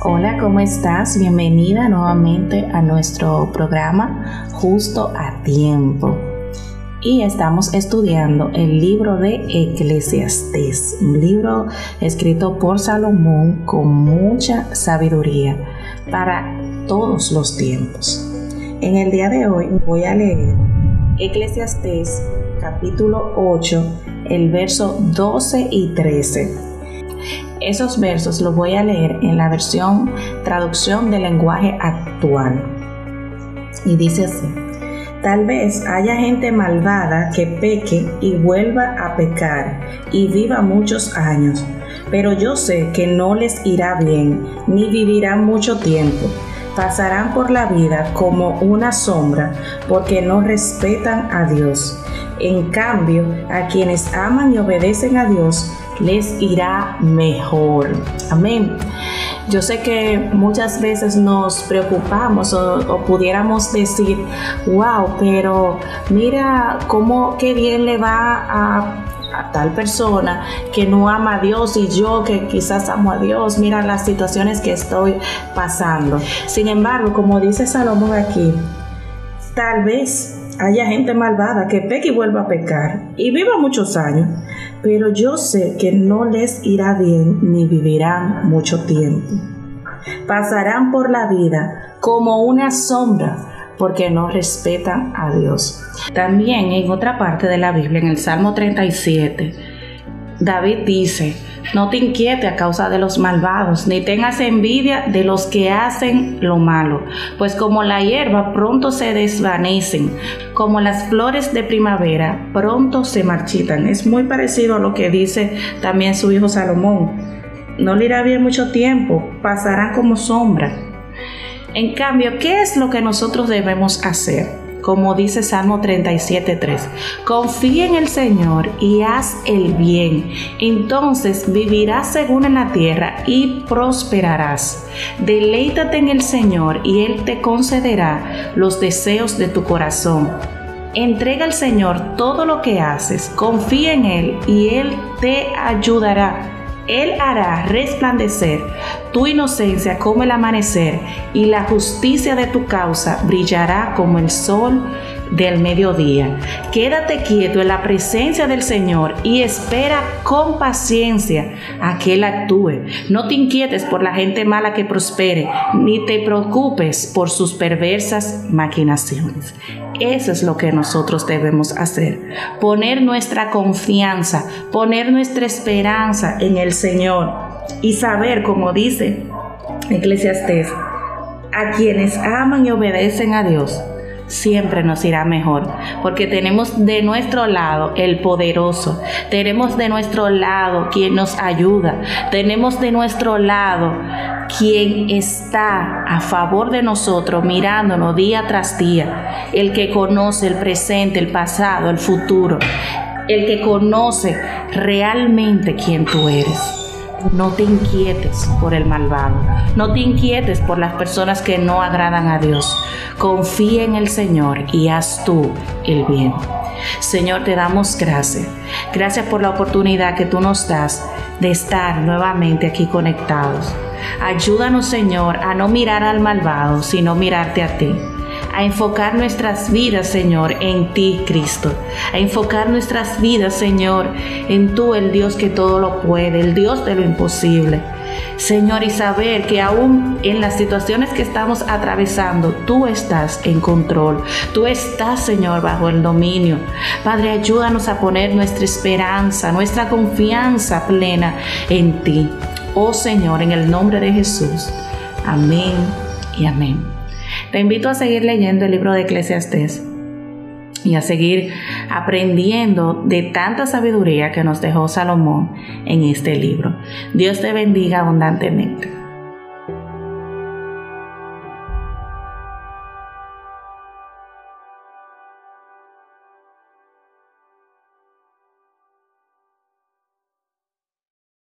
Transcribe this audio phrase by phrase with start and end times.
[0.00, 1.18] Hola, ¿cómo estás?
[1.18, 6.16] Bienvenida nuevamente a nuestro programa Justo a Tiempo.
[7.02, 11.66] Y estamos estudiando el libro de Eclesiastés, un libro
[12.00, 15.56] escrito por Salomón con mucha sabiduría
[16.12, 16.56] para
[16.86, 18.24] todos los tiempos.
[18.80, 20.54] En el día de hoy voy a leer
[21.18, 22.22] Eclesiastés
[22.60, 23.82] capítulo 8,
[24.26, 26.77] el verso 12 y 13
[27.60, 30.10] esos versos los voy a leer en la versión
[30.44, 32.62] traducción del lenguaje actual.
[33.84, 34.46] Y dice así.
[35.22, 39.80] Tal vez haya gente malvada que peque y vuelva a pecar
[40.12, 41.64] y viva muchos años,
[42.08, 46.28] pero yo sé que no les irá bien ni vivirán mucho tiempo.
[46.76, 49.52] Pasarán por la vida como una sombra
[49.88, 51.98] porque no respetan a Dios.
[52.38, 57.90] En cambio, a quienes aman y obedecen a Dios, les irá mejor.
[58.30, 58.76] Amén.
[59.48, 64.18] Yo sé que muchas veces nos preocupamos o, pudiéramos decir,
[64.66, 71.36] wow, pero mira cómo qué bien le va a a tal persona que no ama
[71.36, 75.16] a Dios y yo que quizás amo a Dios, mira las situaciones que estoy
[75.54, 76.20] pasando.
[76.46, 78.54] Sin embargo, como dice Salomón aquí,
[79.54, 84.28] tal vez haya gente malvada que peque y vuelva a pecar y viva muchos años,
[84.82, 89.28] pero yo sé que no les irá bien ni vivirán mucho tiempo.
[90.26, 95.82] Pasarán por la vida como una sombra porque no respetan a Dios.
[96.12, 99.54] También en otra parte de la Biblia, en el Salmo 37,
[100.40, 101.36] David dice,
[101.74, 106.38] no te inquiete a causa de los malvados, ni tengas envidia de los que hacen
[106.40, 107.02] lo malo,
[107.36, 110.10] pues como la hierba pronto se desvanecen,
[110.54, 113.86] como las flores de primavera pronto se marchitan.
[113.86, 117.12] Es muy parecido a lo que dice también su hijo Salomón.
[117.78, 120.76] No le irá bien mucho tiempo, pasarán como sombra.
[121.74, 124.67] En cambio, ¿qué es lo que nosotros debemos hacer?
[124.82, 126.80] Como dice Salmo 37.3.
[127.24, 130.30] Confía en el Señor y haz el bien.
[130.58, 134.86] Entonces vivirás según en la tierra y prosperarás.
[135.18, 140.30] Deleítate en el Señor y Él te concederá los deseos de tu corazón.
[140.94, 146.57] Entrega al Señor todo lo que haces, confía en Él y Él te ayudará.
[146.88, 148.60] Él hará resplandecer
[149.12, 151.00] tu inocencia como el amanecer
[151.34, 154.82] y la justicia de tu causa brillará como el sol
[155.30, 156.38] del mediodía.
[156.72, 162.84] Quédate quieto en la presencia del Señor y espera con paciencia a que Él actúe.
[163.08, 168.46] No te inquietes por la gente mala que prospere, ni te preocupes por sus perversas
[168.50, 169.54] maquinaciones.
[170.00, 172.18] Eso es lo que nosotros debemos hacer.
[172.60, 177.32] Poner nuestra confianza, poner nuestra esperanza en el Señor
[177.82, 179.24] y saber, como dice
[179.90, 180.68] Eclesiastés,
[181.52, 183.82] a quienes aman y obedecen a Dios,
[184.28, 185.72] siempre nos irá mejor,
[186.02, 192.00] porque tenemos de nuestro lado el poderoso, tenemos de nuestro lado quien nos ayuda,
[192.30, 193.94] tenemos de nuestro lado
[194.58, 201.18] quien está a favor de nosotros, mirándonos día tras día, el que conoce el presente,
[201.18, 202.58] el pasado, el futuro,
[203.28, 204.36] el que conoce
[204.72, 206.87] realmente quién tú eres.
[207.32, 209.36] No te inquietes por el malvado,
[209.76, 212.76] no te inquietes por las personas que no agradan a Dios.
[213.18, 215.50] Confía en el Señor y haz tú
[215.84, 216.32] el bien.
[217.00, 218.46] Señor, te damos gracias.
[218.92, 221.04] Gracias por la oportunidad que tú nos das
[221.40, 223.74] de estar nuevamente aquí conectados.
[224.22, 227.94] Ayúdanos, Señor, a no mirar al malvado, sino mirarte a ti
[228.52, 231.72] a enfocar nuestras vidas, Señor, en ti, Cristo.
[232.12, 236.84] A enfocar nuestras vidas, Señor, en tú, el Dios que todo lo puede, el Dios
[236.84, 237.80] de lo imposible.
[238.36, 244.22] Señor, y saber que aún en las situaciones que estamos atravesando, tú estás en control.
[244.54, 246.58] Tú estás, Señor, bajo el dominio.
[247.04, 251.34] Padre, ayúdanos a poner nuestra esperanza, nuestra confianza plena
[251.68, 252.28] en ti.
[252.74, 254.70] Oh Señor, en el nombre de Jesús.
[255.26, 255.74] Amén
[256.38, 256.97] y amén.
[257.52, 259.82] Te invito a seguir leyendo el libro de Eclesiastés
[260.84, 261.52] y a seguir
[261.90, 265.52] aprendiendo de tanta sabiduría que nos dejó Salomón
[265.86, 266.76] en este libro.
[267.14, 268.97] Dios te bendiga abundantemente.